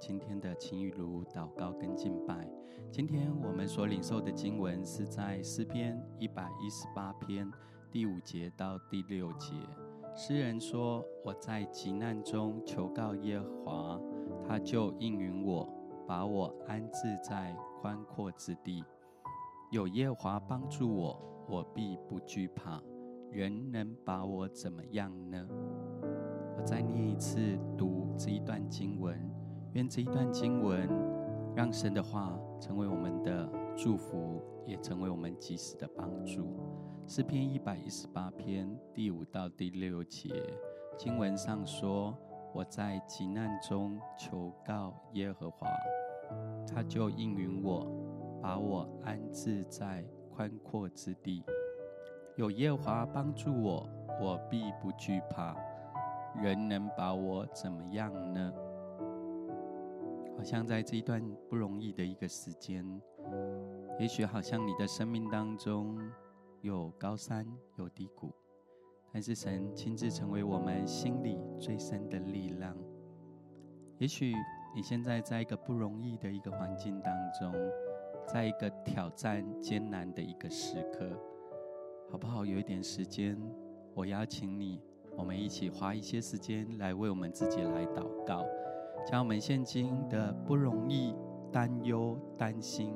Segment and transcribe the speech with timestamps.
[0.00, 2.48] 今天的晴雨如祷告跟敬拜。
[2.90, 7.50] 今天我们所领受的经文是在诗篇一百一十八篇
[7.90, 9.54] 第五节到第六节。
[10.16, 14.00] 诗人说：“我在急难中求告耶和华，
[14.46, 15.68] 他就应允我，
[16.06, 18.84] 把我安置在宽阔之地。
[19.70, 22.82] 有耶和华帮助我，我必不惧怕。
[23.30, 25.46] 人能把我怎么样呢？”
[26.56, 29.16] 我再念一次读这一段经文，
[29.78, 30.88] 愿这一段经文
[31.54, 36.48] 让神的话成为我们的祝福，也成为我们及时的帮助。
[37.06, 40.52] 诗篇一百一十八篇第五到第六节
[40.96, 42.12] 经文上说
[42.52, 45.68] ：“我在急难中求告耶和华，
[46.66, 47.86] 他就应允我，
[48.42, 50.04] 把我安置在
[50.34, 51.44] 宽阔之地。
[52.34, 53.88] 有耶和华帮助我，
[54.20, 55.56] 我必不惧怕。”
[56.42, 58.52] 人能把我怎么样呢？
[60.38, 62.86] 好像在这一段不容易的一个时间，
[63.98, 65.98] 也许好像你的生命当中
[66.60, 67.44] 有高山
[67.76, 68.32] 有低谷，
[69.12, 72.76] 但是神亲自成为我们心里最深的力量。
[73.98, 74.32] 也许
[74.76, 77.52] 你现在在一个不容易的一个环境当中，
[78.24, 81.10] 在一个挑战艰难的一个时刻，
[82.12, 82.46] 好不好？
[82.46, 83.36] 有一点时间，
[83.92, 84.80] 我邀请你。
[85.16, 88.46] 我们一起花一些时间来为我们自己来祷告，
[89.10, 91.16] 将我们现今的不容易、
[91.50, 92.94] 担忧、担心，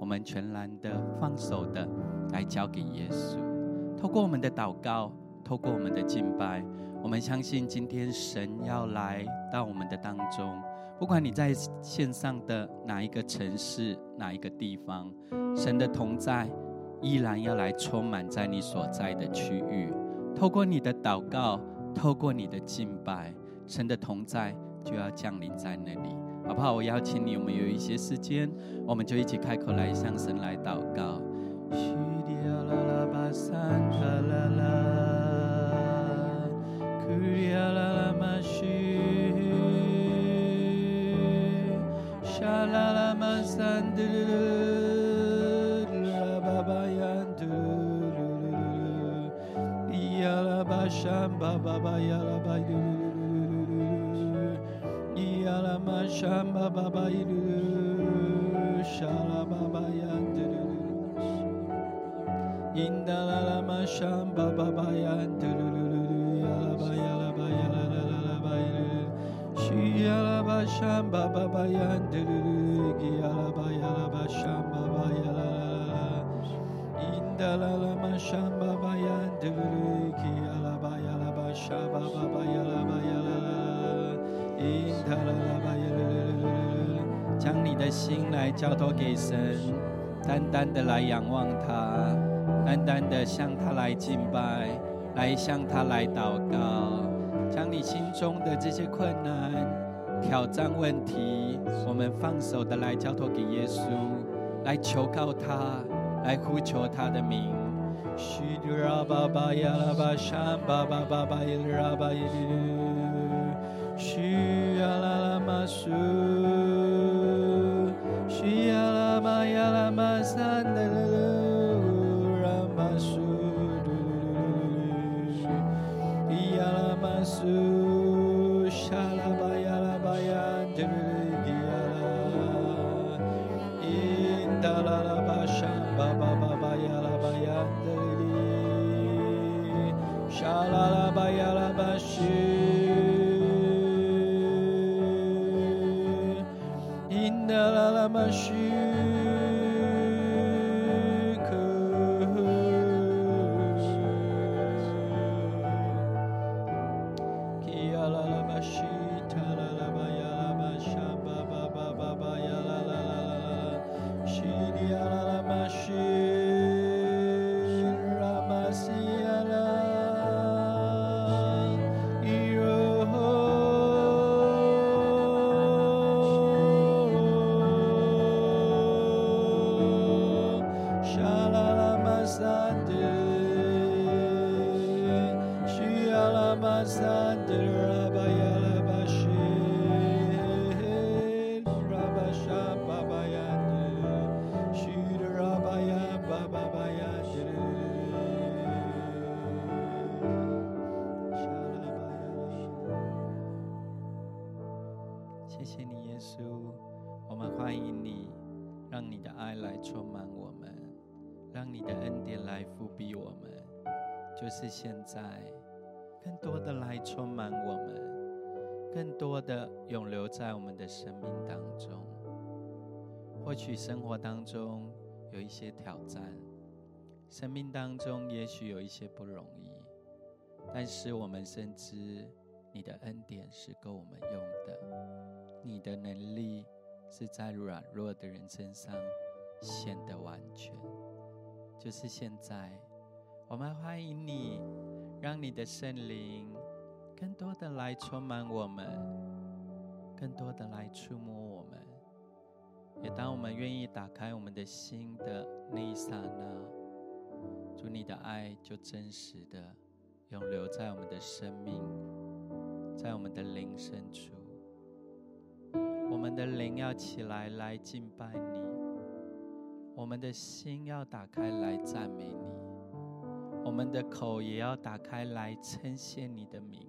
[0.00, 1.88] 我们全然的放手的
[2.32, 3.38] 来交给耶稣。
[3.96, 5.12] 透过我们的祷告，
[5.44, 6.64] 透过我们的敬拜，
[7.00, 10.60] 我们相信今天神要来到我们的当中。
[10.98, 15.14] 不管你在线上的哪一个城市、哪一个地方，
[15.54, 16.50] 神的同在
[17.00, 19.94] 依然要来充满在你所在的区域。
[20.34, 21.60] 透过你的祷告，
[21.94, 23.32] 透过你的敬拜，
[23.64, 26.16] 神的同在就要降临在那里，
[26.46, 26.72] 好不好？
[26.74, 28.50] 我邀请你，我们有一些时间，
[28.86, 31.20] 我们就一起开口来向神来祷告。
[55.44, 60.82] yalama şamba baba yürü şala baba yandırılır
[62.76, 66.10] indalama şamba baba yandırılır
[66.44, 69.04] yalaba yalaba yalaba yürü
[69.62, 76.24] şi yalaba şamba baba yandırılır yalaba yalaba şamba baba yalala
[77.18, 84.21] indalama şamba baba yandırılır yalaba yalaba şamba baba yalaba yalala
[87.38, 89.36] 将你的心来交托给神，
[90.26, 92.14] 单单的来仰望他，
[92.64, 94.68] 单单的向他来敬拜，
[95.16, 97.02] 来向他来祷告，
[97.50, 99.52] 将你心中的这些困难、
[100.22, 103.80] 挑战、问题，我们放手的来交托给耶稣，
[104.64, 105.82] 来求告他，
[106.24, 107.52] 来呼求他的名。
[114.02, 114.18] 西
[114.80, 115.88] 呀啦啦马苏，
[214.62, 215.20] 是现在，
[216.22, 221.90] 更多的来充满我们，更多的永留在我们的生命当中。
[223.44, 224.88] 或许生活当中
[225.32, 226.22] 有一些挑战，
[227.28, 229.72] 生命当中也许有一些不容易，
[230.72, 232.24] 但是我们深知
[232.70, 236.64] 你的恩典是够我们用的，你的能力
[237.10, 238.94] 是在软弱的人身上。
[239.60, 240.74] 显得完全，
[241.78, 242.76] 就是现在，
[243.52, 244.58] 我们欢迎你，
[245.20, 246.50] 让你的圣灵
[247.14, 248.88] 更多的来充满我们，
[250.16, 251.78] 更多的来触摸我们。
[253.02, 259.62] 也当我们愿意打开我们的心的那一刹那，主你的爱就真实的
[260.30, 261.78] 永留在我们的生命，
[262.96, 264.32] 在我们的灵深处。
[266.10, 268.62] 我们的灵要起来来敬拜你。
[269.94, 272.61] 我们的心要打开来赞美你，
[273.64, 276.80] 我们的口也要打开来称谢你的名，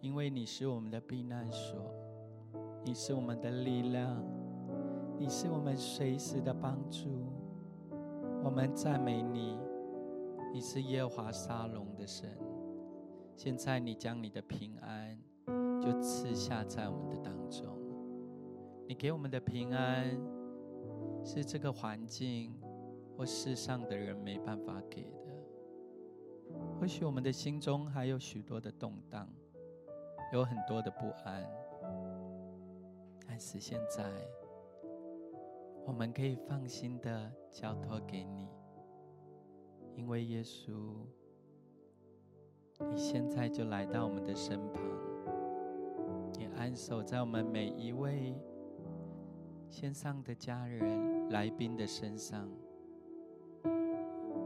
[0.00, 1.92] 因为你是我们的避难所，
[2.84, 4.24] 你是我们的力量，
[5.18, 7.08] 你是我们随时的帮助。
[8.42, 9.58] 我们赞美你，
[10.52, 12.30] 你是耶华沙龙的神。
[13.36, 15.18] 现在你将你的平安
[15.80, 17.66] 就赐下在我们的当中，
[18.88, 20.18] 你给我们的平安。
[21.22, 22.58] 是这个环境
[23.14, 25.19] 或世上的人没办法给的。
[26.78, 29.28] 或许我们的心中还有许多的动荡，
[30.32, 31.46] 有很多的不安，
[33.26, 34.02] 但是现在
[35.86, 38.48] 我们可以放心的交托给你，
[39.94, 40.72] 因为耶稣，
[42.78, 44.82] 你现在就来到我们的身旁，
[46.38, 48.34] 你安守在我们每一位
[49.68, 52.48] 线上的家人、来宾的身上，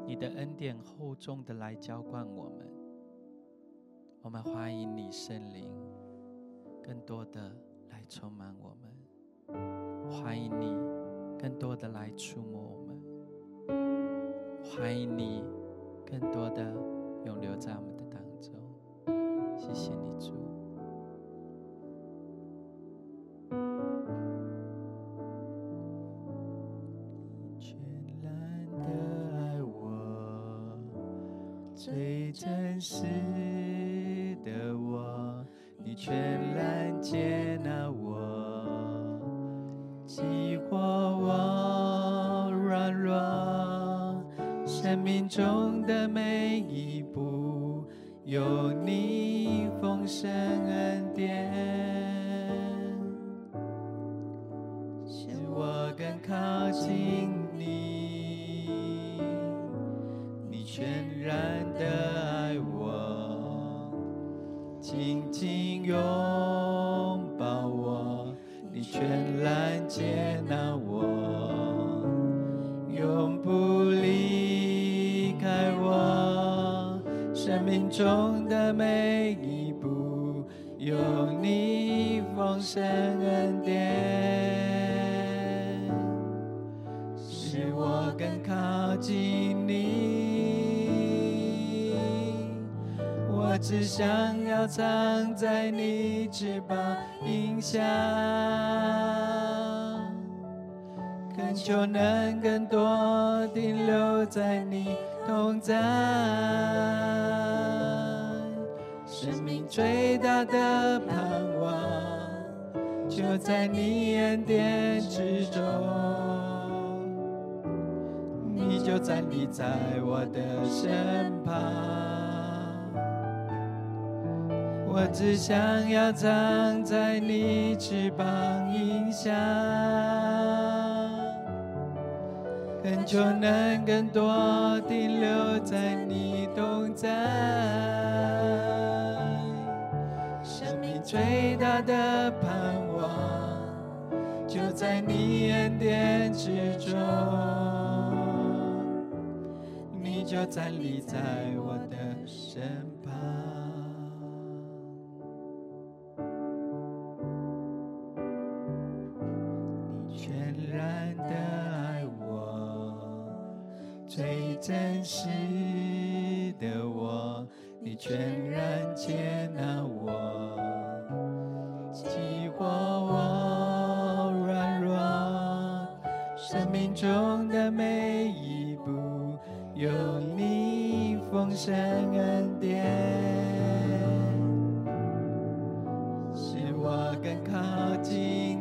[0.06, 2.68] 你的恩典厚重的来浇灌我们。
[4.20, 5.70] 我们欢迎你圣灵，
[6.82, 7.50] 更多的
[7.90, 10.10] 来充满我们。
[10.10, 10.76] 欢迎你，
[11.38, 13.02] 更多的来触摸我们。
[14.62, 15.42] 欢迎你，
[16.04, 16.62] 更多的
[17.24, 18.52] 永留在我们的当中。
[19.56, 20.03] 谢谢你，
[32.34, 33.04] 真实
[34.44, 35.46] 的我，
[35.78, 36.53] 你全
[119.50, 119.64] 在
[120.04, 121.54] 我的身旁。
[124.86, 125.56] 我只想
[125.90, 128.24] 要藏在你翅膀
[128.72, 129.30] 荫下，
[132.82, 137.08] 恳求能更多停留在你同在。
[140.42, 142.50] 生命最大的盼
[142.96, 143.10] 望，
[144.46, 146.94] 就在你恩典之中，
[150.34, 151.16] 要站立在
[151.56, 152.60] 我的身
[153.04, 153.14] 旁
[160.08, 160.34] 你全
[160.72, 163.24] 然的爱我
[164.08, 165.28] 最真实
[166.58, 167.46] 的我
[167.80, 170.58] 你全然接纳我
[171.92, 174.96] 激活我软弱
[176.36, 178.53] 生命中的每一
[179.76, 179.90] 有
[180.36, 182.86] 你，风声暗点，
[186.32, 188.53] 使我更靠近。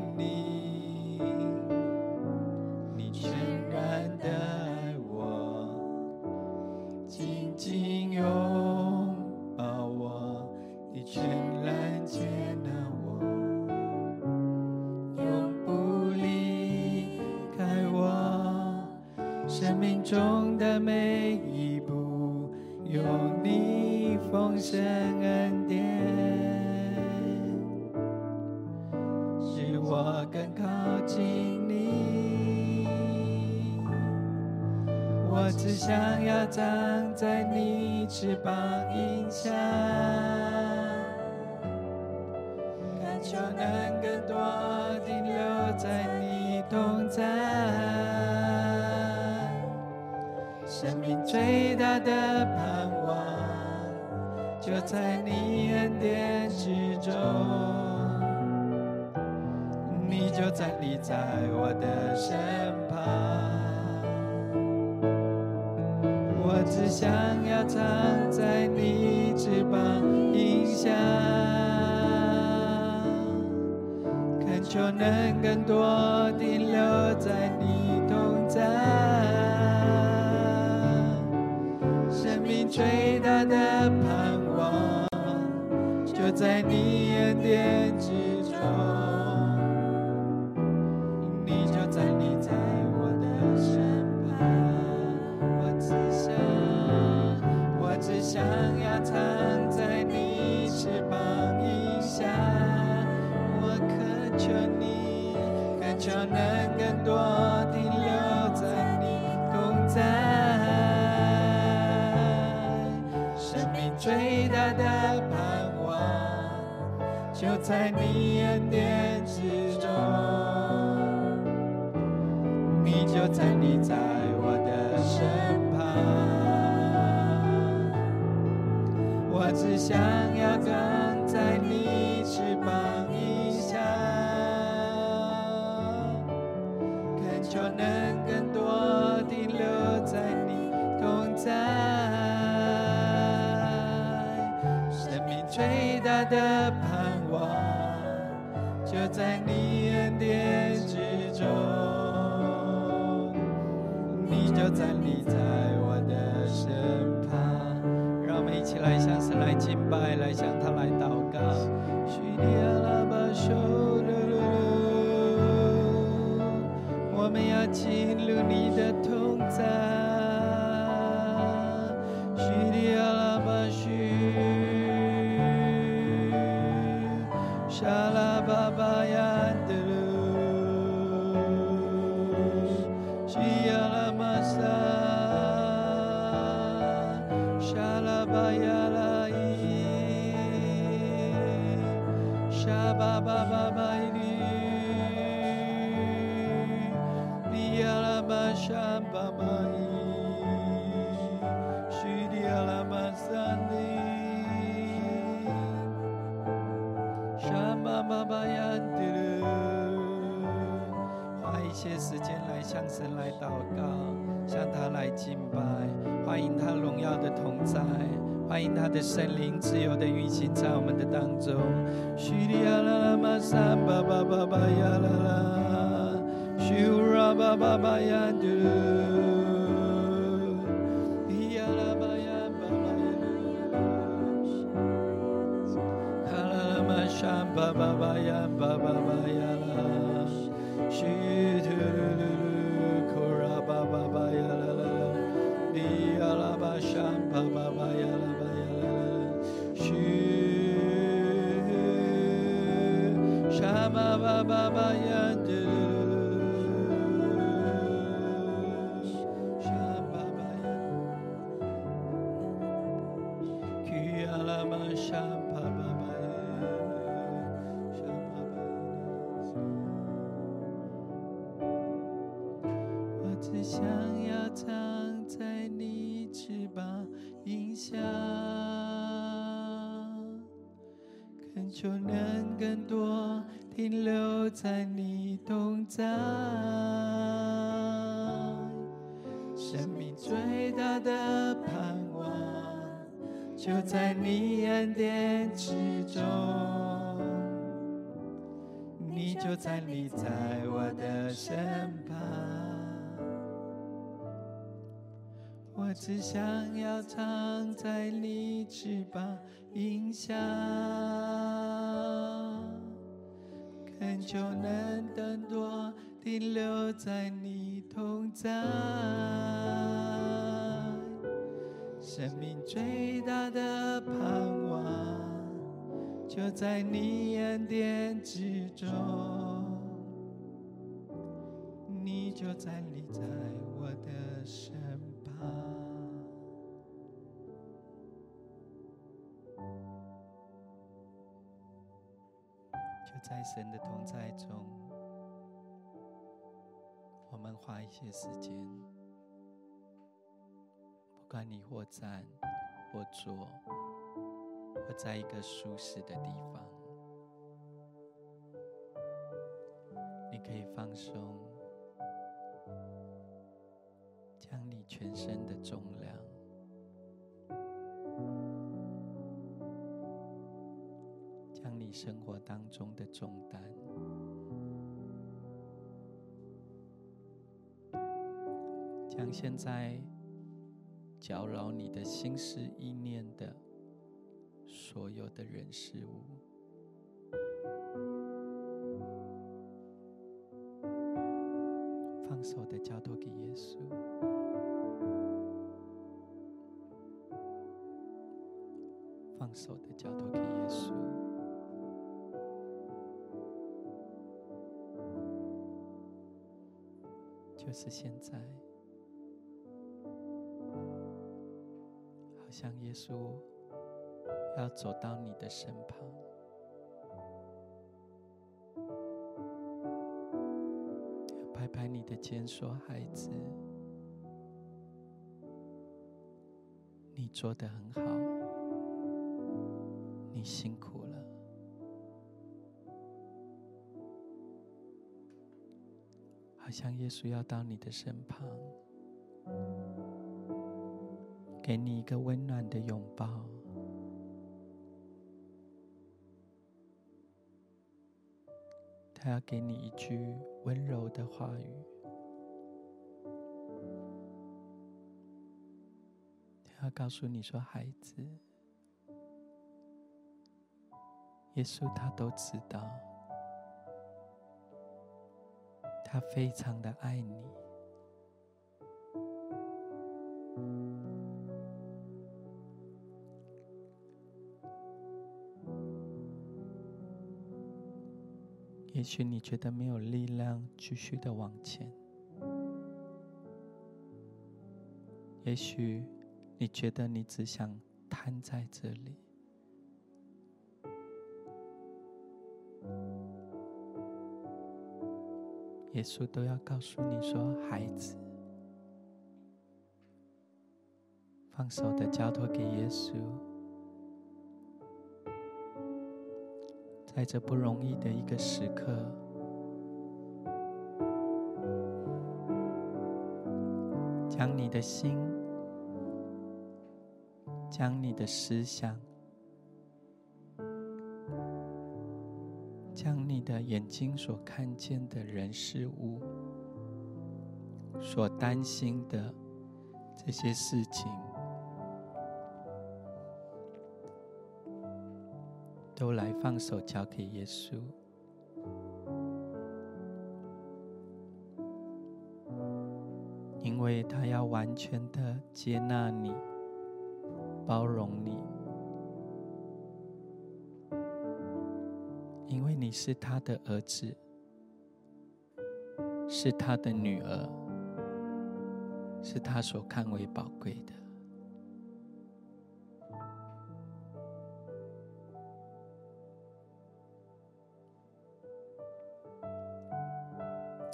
[20.83, 22.51] 每一步
[22.83, 23.01] 有
[23.41, 24.83] 你奉献
[25.21, 25.79] 恩典，
[29.39, 31.23] 使我更靠近
[31.69, 32.85] 你。
[35.31, 38.53] 我只想要站在你翅膀
[38.93, 39.49] 荫下。
[43.23, 44.35] 就能更多
[45.05, 45.33] 停留
[45.77, 47.23] 在你同在。
[50.83, 52.11] 生命最大的
[52.57, 53.15] 盼望，
[54.59, 57.13] 就在你恩典之中，
[60.09, 61.15] 你就站立在
[61.53, 62.37] 我的身
[62.89, 62.99] 旁，
[66.43, 67.09] 我只想
[67.45, 67.81] 要藏
[68.29, 69.79] 在你翅膀
[70.33, 70.89] 荫下，
[74.41, 79.32] 恳求能更多地留在你同在。
[82.73, 83.55] 最大的
[84.01, 85.07] 盼望
[86.07, 88.09] 就在你耳边之
[88.49, 88.57] 中，
[91.45, 92.49] 你就在你在
[92.97, 93.25] 我的
[93.61, 93.77] 身
[94.27, 94.41] 旁，
[95.59, 96.33] 我只想，
[97.79, 98.41] 我只想
[98.81, 101.15] 要躺在你翅膀
[101.63, 102.25] 以下，
[103.61, 105.35] 我渴求你，
[105.79, 107.52] 渴求能更多。
[117.63, 119.02] 在你眼边
[220.33, 220.81] 心操
[284.53, 286.03] 在你同在。
[289.55, 292.31] 生命最大的盼望，
[293.57, 295.73] 就在你恩典之
[296.05, 296.21] 中。
[298.99, 300.25] 你就站立在
[300.67, 301.55] 我的身
[302.07, 302.17] 旁，
[305.75, 309.37] 我只想要藏在你翅膀
[309.73, 310.33] 荫下。
[314.03, 318.51] 恳求能更多停留在你同在。
[322.01, 324.13] 生命最大的盼
[324.69, 324.83] 望，
[326.27, 328.89] 就在你恩典之中。
[332.03, 333.21] 你就站立在
[333.79, 334.75] 我的身
[335.23, 335.47] 旁，
[343.43, 344.49] 神的同在中，
[347.29, 348.53] 我们花一些时间。
[351.17, 352.23] 不管你或站
[352.91, 353.47] 或坐，
[354.75, 356.63] 或在一个舒适的地方，
[360.31, 361.37] 你可以放松，
[364.39, 366.15] 将你全身的重量，
[371.93, 373.61] 生活当中的重担，
[379.09, 379.97] 将现在。
[381.19, 383.55] 搅扰你的心思意念的
[384.67, 386.19] 所有的人事物，
[392.27, 393.77] 放手的交托给耶稣，
[399.39, 400.91] 放手的交托给耶稣，
[407.65, 408.33] 就是现在。
[412.37, 413.31] 好像耶稣
[414.57, 415.97] 要走到你的身旁，
[421.53, 423.31] 拍拍你的肩，说：“孩子，
[427.15, 428.01] 你做得很好，
[430.31, 430.92] 你辛苦
[436.73, 438.49] 像耶稣要到你的身旁。
[441.61, 443.45] 给你一个温暖的拥抱，
[449.13, 451.85] 他要给你一句温柔的话语，
[456.65, 458.21] 他要告诉你说：“孩子，
[461.53, 462.89] 耶稣他都知道，
[466.13, 467.33] 他非常的爱你。”
[478.93, 481.91] 也许你觉得没有力量继续的往前，
[485.43, 486.05] 也许
[486.59, 487.75] 你觉得你只想
[488.07, 489.17] 瘫在这里，
[495.93, 498.15] 耶稣都要告诉你说：“孩子，
[501.51, 503.13] 放手的交托给耶稣。”
[507.05, 508.91] 在这不容易的一个时刻，
[514.27, 515.15] 将你的心，
[517.69, 518.99] 将你的思想，
[523.03, 526.21] 将你的眼睛所看见的人事物，
[527.99, 529.33] 所担心的
[530.15, 531.11] 这些事情。
[535.93, 537.75] 都来放手交给耶稣，
[543.61, 546.33] 因为他要完全的接纳你，
[547.67, 548.37] 包容你，
[552.93, 554.15] 是他的儿子，
[556.29, 557.49] 是他的女儿，
[559.23, 560.93] 是他所看为宝贵的。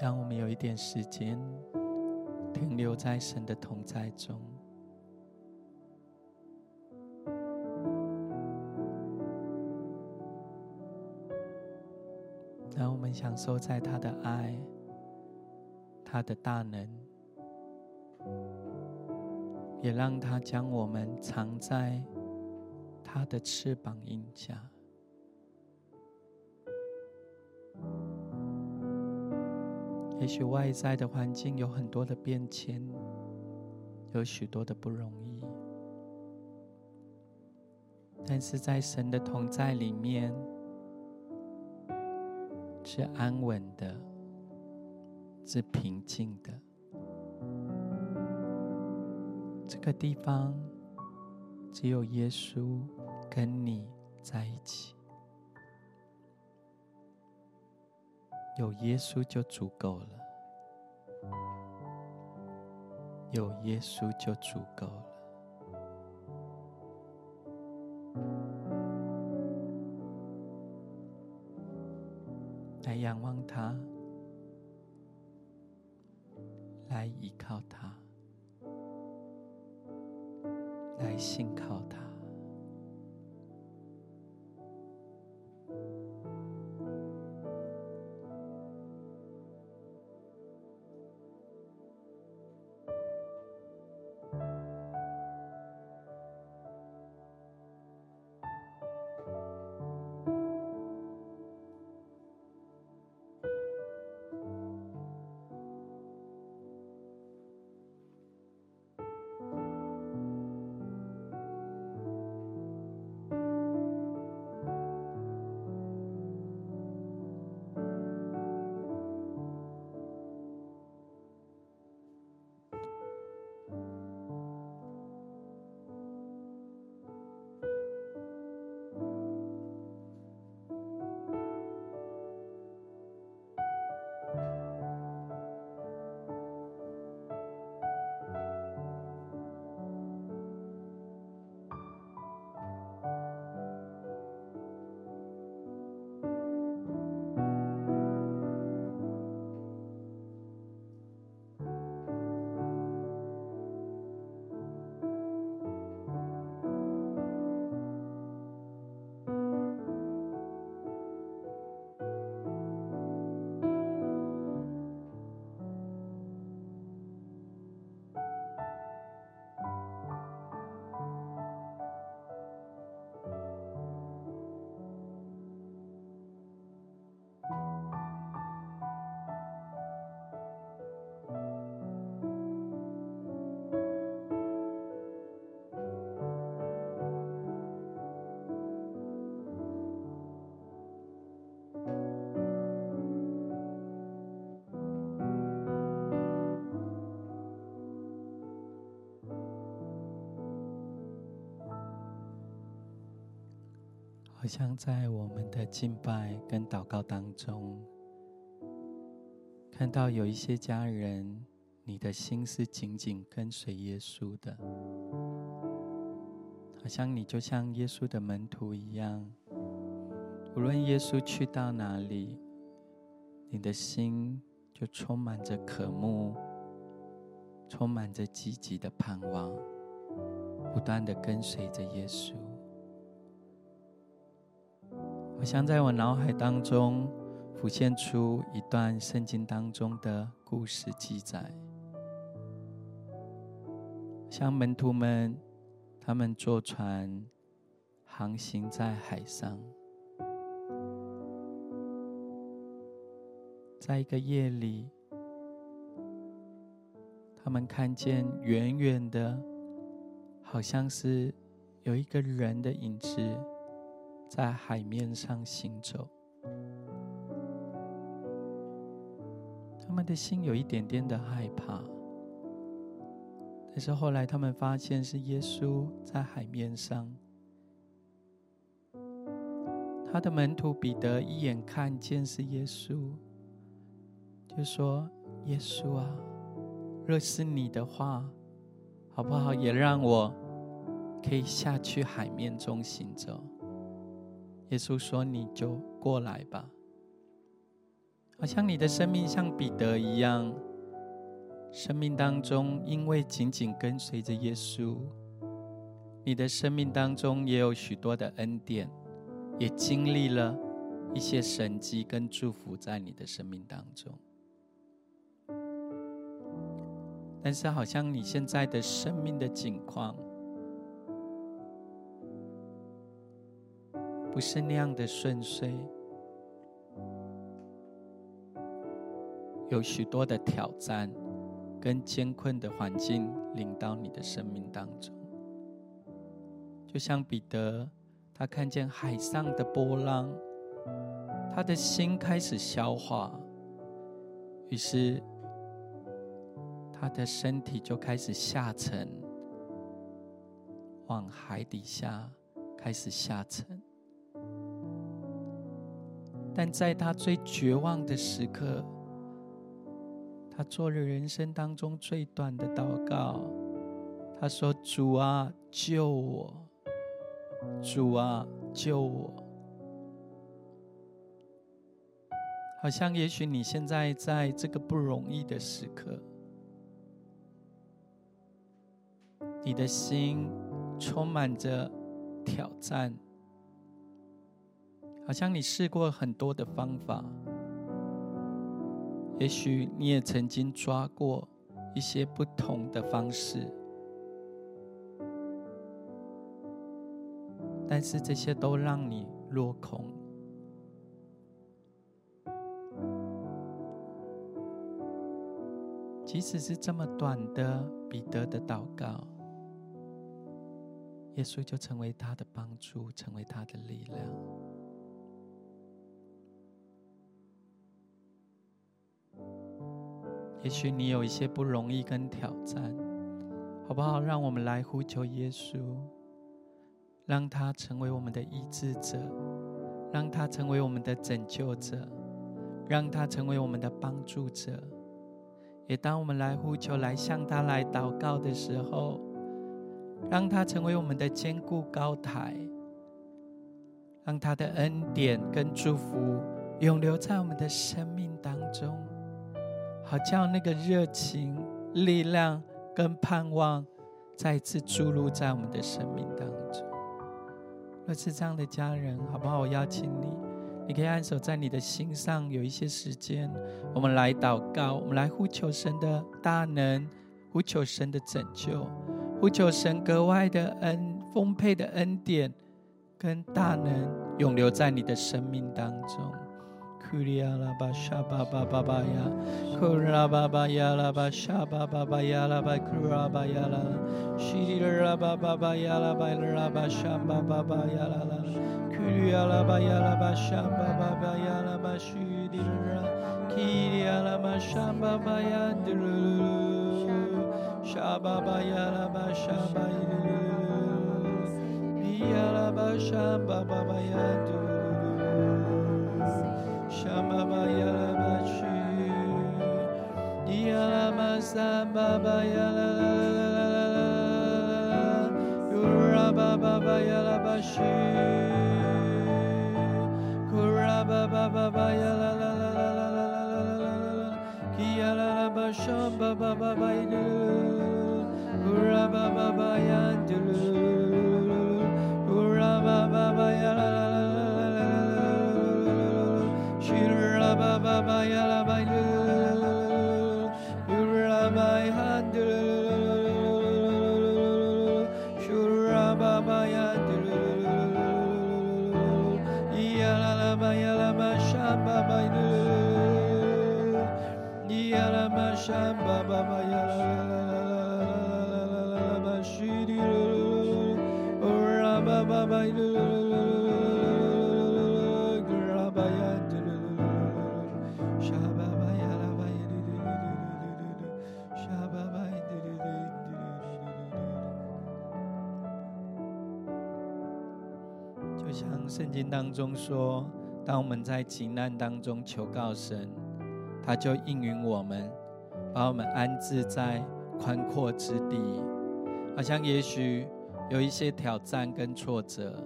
[0.01, 1.37] 让我们有一点时间
[2.53, 4.39] 停留在神的同在中，
[13.09, 14.55] 们享受在他的爱、
[16.05, 16.87] 他的大能、
[19.81, 21.99] 也让他将我们藏在
[23.03, 24.63] 他的翅膀荫下。
[30.19, 32.79] 也许外在的环境有很多的变迁，
[34.13, 35.41] 有许多的不容易，
[38.27, 40.31] 但是在神的同在里面，
[42.91, 43.95] 是安稳的，
[45.45, 46.51] 是平静的。
[49.67, 50.59] 这个地方
[51.71, 52.81] 只有耶稣
[53.29, 53.87] 跟你
[54.23, 54.95] 在一起。
[58.57, 60.07] 有耶稣就足够了，
[63.33, 65.05] 有耶稣就足够了。
[72.99, 73.75] 仰望他，
[76.89, 77.93] 来依靠他，
[80.99, 82.08] 来信靠他。
[204.49, 207.79] 像在我们的敬拜跟祷告当中，
[209.71, 211.45] 看到有一些家人，
[211.83, 214.57] 你的心是紧紧跟随耶稣的，
[216.81, 219.23] 好像你就像耶稣的门徒一样，
[220.55, 222.41] 无论耶稣去到哪里，
[223.51, 224.41] 你的心
[224.73, 226.33] 就充满着渴慕，
[227.69, 229.55] 充满着积极的盼望，
[230.73, 232.33] 不断的跟随着耶稣。
[235.39, 237.09] 我想在我脑海当中
[237.55, 241.49] 浮现出一段圣经当中的故事记载，
[244.29, 245.33] 像门徒们，
[245.97, 247.25] 他们坐船
[248.03, 249.57] 航行在海上，
[253.79, 254.89] 在一个夜里，
[257.41, 259.41] 他们看见远远的，
[260.43, 261.33] 好像是
[261.83, 263.17] 有一个人的影子。
[264.29, 266.07] 在海面上行走，
[269.81, 271.81] 他们的心有一点点的害怕。
[273.71, 277.11] 但是后来他们发现是耶稣在海面上，
[280.11, 283.11] 他的门徒彼得一眼看见是耶稣，
[284.47, 285.09] 就说
[285.45, 286.15] ：“耶稣啊，
[287.07, 288.23] 若是你的话，
[289.09, 289.55] 好不好？
[289.55, 290.31] 也让我
[291.23, 293.43] 可以下去海面中行走。”
[294.69, 296.69] 耶稣说：“你就过来吧。”
[298.39, 300.55] 好像你的生命像彼得一样，
[301.71, 304.97] 生命当中因为紧紧跟随着耶稣，
[306.23, 308.89] 你的生命当中也有许多的恩典，
[309.59, 310.57] 也经历了
[311.13, 314.13] 一些神迹跟祝福在你的生命当中。
[317.41, 320.15] 但是好像你现在的生命的境况，
[324.39, 325.75] 不是那样的顺遂，
[329.67, 331.11] 有许多的挑战
[331.77, 335.13] 跟艰困的环境临到你的生命当中，
[336.87, 337.85] 就像彼得，
[338.33, 340.33] 他看见海上的波浪，
[341.53, 343.37] 他的心开始消化，
[344.69, 345.21] 于是。
[346.93, 349.05] 他的身体就开始下沉，
[351.07, 352.29] 往海底下
[352.77, 353.81] 开始下沉。
[356.53, 358.83] 但在他最绝望的时刻，
[360.49, 363.41] 他做了人生当中最短的祷告。
[364.39, 366.53] 他说：“主啊，救我！
[367.81, 369.33] 主啊，救我！”
[372.81, 376.17] 好像也许你现在在这个不容易的时刻。
[379.61, 380.49] 你的心
[380.97, 381.91] 充满着
[382.45, 383.13] 挑战，
[385.25, 387.23] 好像你试过很多的方法，
[389.39, 391.47] 也许你也曾经抓过
[391.93, 393.71] 一些不同的方式，
[397.87, 400.05] 但是这些都让你落空。
[406.25, 409.23] 即使是这么短的彼得的祷告。
[411.35, 414.68] 耶稣就成为他的帮助，成为他的力量。
[420.61, 422.93] 也许你有一些不容易跟挑战，
[423.87, 424.19] 好不好？
[424.19, 425.77] 让我们来呼求耶稣，
[427.25, 429.17] 让他成为我们的医治者，
[430.11, 431.97] 让他成为我们的拯救者，
[432.87, 434.71] 让他成为我们的帮助者。
[435.87, 439.19] 也当我们来呼求、来向他来祷告的时候，
[440.29, 442.53] 让他成为我们的坚固高台，
[444.25, 446.17] 让他的恩典跟祝福
[446.79, 448.95] 永留在我们的生命当中，
[450.09, 451.55] 好叫那个热情、
[451.93, 452.59] 力量
[452.95, 453.85] 跟盼望
[454.35, 456.83] 再一次注入在我们的生命当中。
[458.07, 459.59] 若是这样的家人，好不好？
[459.59, 460.33] 我邀请你，
[460.87, 463.53] 你可以按手在你的心上，有一些时间，
[463.93, 467.07] 我们来祷告，我们来呼求神的大能，
[467.53, 468.89] 呼求神的拯救。
[469.39, 472.51] 呼求神格外的恩、丰沛的恩典
[473.15, 476.33] 跟大能，永留在你的生命当中。
[477.09, 479.25] Kulala ba shaba ba ba ba ya,
[479.79, 483.81] kulala ba ya la ba shaba ba ba ya la ba kulala ya la,
[484.37, 486.87] shirila ba ba ba ya la ba la ba
[488.99, 492.69] Kuriala ba ba ya la Bashaba Babayala by Kuraba Yala Shirira Baba Yala ba Raba
[492.69, 493.01] Shamba Baba Yala ba Bayala Bashamba Baba Yala Bashudira
[493.49, 496.29] Kiriala Bashamba Bayadru
[497.83, 499.09] Shababa Yala
[502.75, 504.68] Bashamba ba ba ya Yadru
[506.89, 508.81] Shamaba Yalabashi
[510.49, 513.15] Yalama Sambaba Yalala
[515.69, 517.93] Kuraba Baba Yalabashi
[520.49, 522.53] Kuraba Baba Yalala
[524.75, 526.75] Kiyalaba Shamba Baba
[528.65, 530.28] Kuraba Baba Yalabashi
[555.69, 557.59] 沙巴巴巴呀啦啦啦。
[578.35, 580.25] 就像圣经当中说，
[580.65, 583.07] 当我们在急难当中求告神，
[583.85, 585.07] 他就应允我们，
[585.73, 587.03] 把我们安置在
[587.39, 588.37] 宽阔之地。
[589.35, 590.27] 好像也许。
[590.69, 592.63] 有一些挑战跟挫折，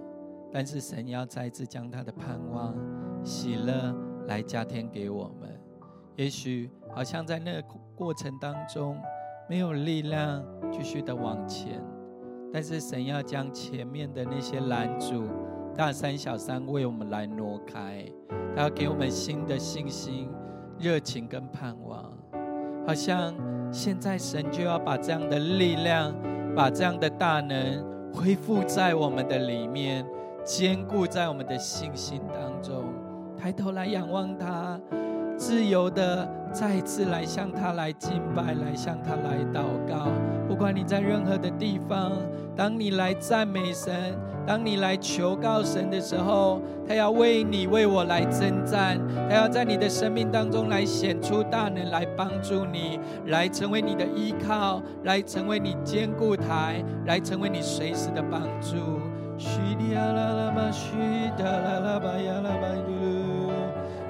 [0.52, 2.74] 但是神要再次将他的盼望、
[3.24, 5.58] 喜乐来加添给我们。
[6.14, 7.64] 也许好像在那个
[7.96, 9.00] 过程当中
[9.48, 11.82] 没有力量继续的往前，
[12.52, 15.24] 但是神要将前面的那些拦阻、
[15.74, 18.04] 大山小山为我们来挪开，
[18.54, 20.28] 他要给我们新的信心、
[20.78, 22.12] 热情跟盼望。
[22.86, 23.34] 好像
[23.72, 26.14] 现在神就要把这样的力量，
[26.54, 30.06] 把这样的大能恢复在我们的里面，
[30.44, 32.84] 坚固在我们的信心当中。
[33.36, 34.78] 抬头来仰望他，
[35.36, 40.06] 自由的再一次来向他来敬拜，来向他来祷告。
[40.46, 42.12] 不管你在任何的地方，
[42.54, 43.92] 当你来赞美神，
[44.46, 58.76] 当你来求告神的时候，他要为你、为我来征战，他要在你的生命当中来显出大能，来帮助你，来成为你的依靠，来成为你坚固台，来成为你随时的帮助。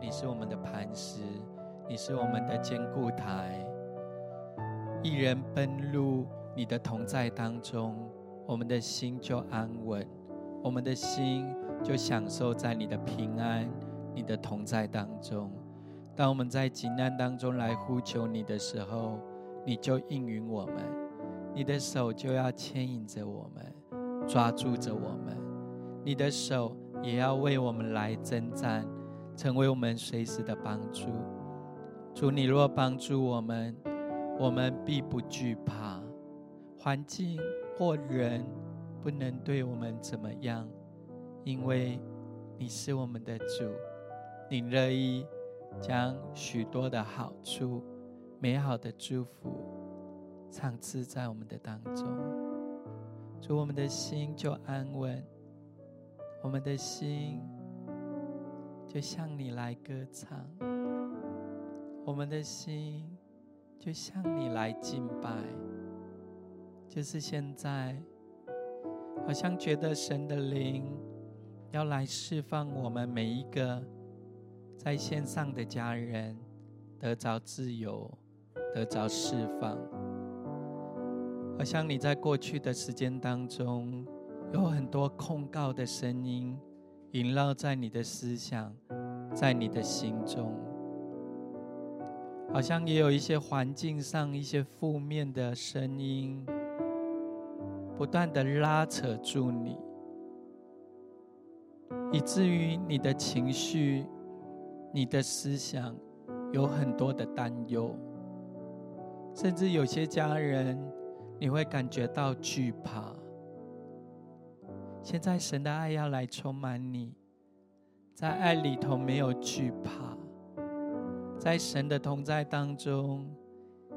[0.00, 1.20] 你是我们的磐石，
[1.88, 3.64] 你是我们的坚固台。
[5.02, 7.96] 一人奔入你的同在当中，
[8.46, 10.06] 我们的心就安稳，
[10.62, 11.46] 我们的心
[11.82, 13.68] 就享受在你的平安、
[14.14, 15.50] 你的同在当中。
[16.14, 19.18] 当我们在急难当中来呼求你的时候，
[19.64, 20.76] 你就应允我们，
[21.54, 25.36] 你的手就要牵引着我们，抓住着我们，
[26.04, 26.76] 你的手。
[27.02, 28.84] 也要为我们来征战，
[29.36, 31.08] 成为我们随时的帮助。
[32.14, 33.76] 主，你若帮助我们，
[34.40, 36.00] 我们必不惧怕。
[36.78, 37.38] 环境
[37.76, 38.44] 或人
[39.02, 40.66] 不能对我们怎么样，
[41.44, 42.00] 因为
[42.58, 43.64] 你是我们的主，
[44.48, 45.26] 你乐意
[45.80, 47.82] 将许多的好处、
[48.38, 49.52] 美好的祝福
[50.50, 52.06] 赏赐在我们的当中。
[53.40, 55.22] 主，我们的心就安稳。
[56.42, 57.40] 我们的心
[58.86, 60.44] 就向你来歌唱，
[62.04, 63.04] 我们的心
[63.78, 65.30] 就向你来敬拜。
[66.88, 68.00] 就是现在，
[69.26, 70.84] 好像觉得神的灵
[71.72, 73.82] 要来释放我们每一个
[74.76, 76.38] 在线上的家人，
[76.98, 78.10] 得着自由，
[78.74, 79.78] 得着释放。
[81.58, 84.06] 好像你在过去的时间当中。
[84.52, 86.56] 有很多控告的声音
[87.12, 88.74] 萦绕在你的思想，
[89.32, 90.52] 在你的心中，
[92.52, 96.44] 好像也有一些环境上一些负面的声音，
[97.96, 99.78] 不断的拉扯住你，
[102.12, 104.04] 以至于你的情绪、
[104.92, 105.96] 你的思想
[106.52, 107.96] 有很多的担忧，
[109.34, 110.78] 甚至有些家人
[111.38, 113.14] 你会感觉到惧怕。
[115.06, 117.14] 现在神的爱要来充满你，
[118.12, 120.18] 在爱里头没有惧怕，
[121.38, 123.24] 在神的同在当中，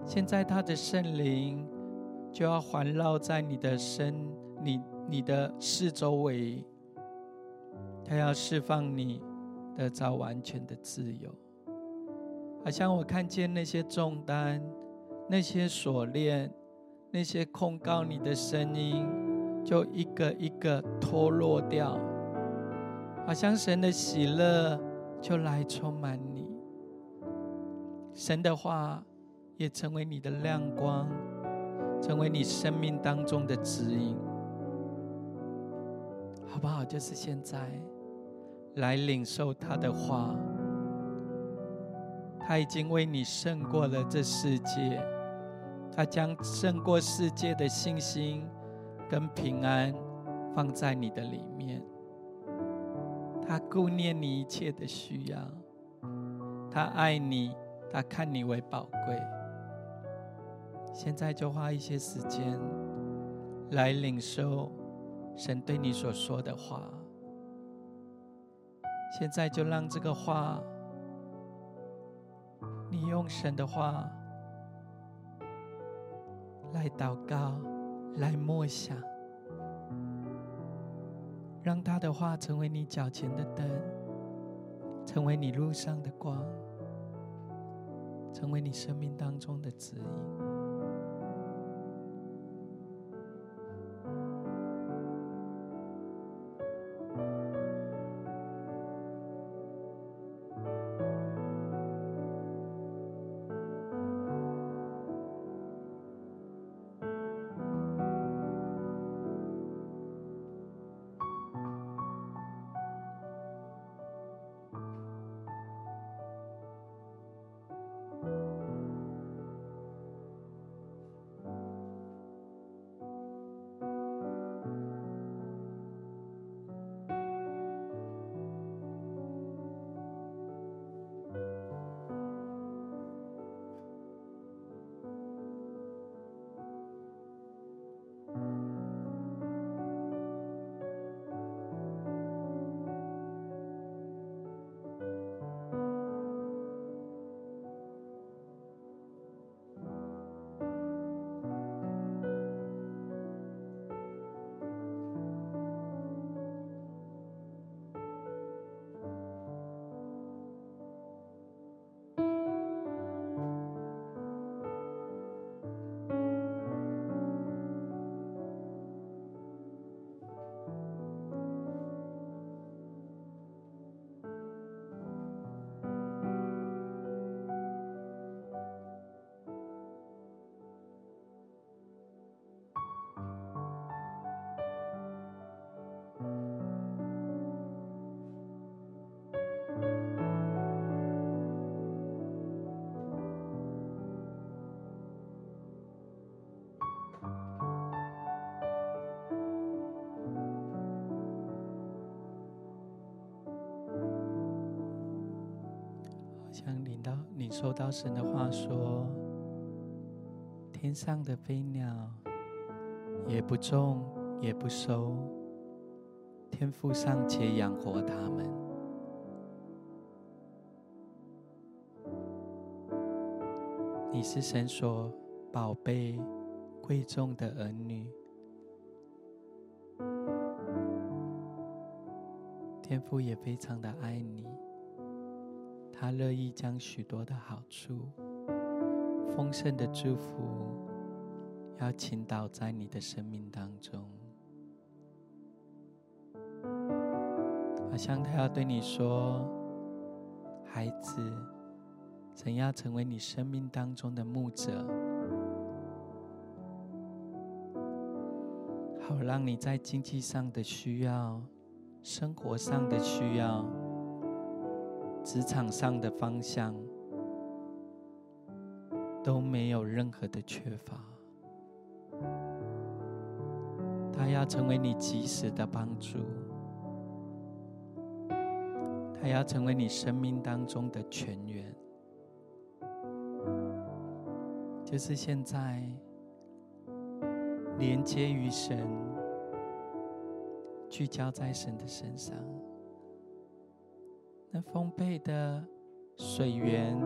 [0.05, 1.67] 现在他的圣灵
[2.31, 4.13] 就要环绕在你的身、
[4.63, 6.63] 你你的四周围。
[8.05, 9.19] 他要释放你，
[9.75, 11.33] 得到完全的自由。
[12.63, 14.63] 好像我看见那些重担、
[15.27, 16.53] 那些锁链、
[17.09, 19.07] 那些控告你的声音，
[19.69, 21.95] 就一个一个脱落掉。
[23.23, 24.79] 好像神的喜乐
[25.21, 26.57] 就来充满你，
[28.15, 29.03] 神的话
[29.57, 31.07] 也成为你的亮光，
[32.01, 34.17] 成为你生命当中的指引，
[36.47, 36.83] 好不好？
[36.83, 37.69] 就是现在。
[38.75, 40.35] 来领受他的话，
[42.39, 44.99] 他已经为你胜过了这世界，
[45.91, 48.47] 他将胜过世界的信心
[49.09, 49.93] 跟平安
[50.55, 51.83] 放在你的里面。
[53.41, 55.39] 他顾念你一切的需要，
[56.69, 57.55] 他爱你，
[57.91, 59.19] 他看你为宝贵。
[60.93, 62.59] 现在就花一些时间
[63.71, 64.71] 来领受
[65.35, 66.83] 神对你所说的话。
[69.17, 70.61] 现在就让这个话，
[72.91, 74.07] 你用神的话
[76.73, 77.59] 来祷告，
[78.19, 78.95] 来默想，
[81.63, 83.65] 让他的话成为你脚前的灯，
[85.05, 86.37] 成为你路上的光，
[88.33, 90.48] 成为你生命当中的指引。
[206.69, 209.07] 想领到领收到神的话说：
[210.71, 211.83] 天上的飞鸟
[213.27, 214.05] 也不种
[214.39, 215.17] 也不收，
[216.51, 218.47] 天父尚且养活他们。
[224.11, 225.11] 你是神所
[225.51, 226.21] 宝贝
[226.83, 228.07] 贵重的儿女，
[232.83, 234.45] 天父也非常的爱你。
[236.01, 237.99] 他乐意将许多的好处、
[239.35, 240.31] 丰盛的祝福，
[241.77, 244.01] 要倾倒在你的生命当中。
[247.91, 249.45] 好像他要对你说
[250.63, 251.21] ：“孩子，
[252.33, 254.71] 怎样成为你生命当中的牧者，
[259.01, 261.41] 好让你在经济上的需要、
[262.01, 263.65] 生活上的需要。”
[265.31, 266.73] 职场上的方向
[269.23, 270.97] 都没有任何的缺乏，
[274.11, 276.17] 他要成为你及时的帮助，
[279.21, 281.63] 他要成为你生命当中的泉源，
[284.83, 285.79] 就是现在
[287.77, 288.83] 连接于神，
[290.89, 292.35] 聚焦在神的身上。
[294.51, 295.63] 那丰沛的
[296.17, 296.99] 水源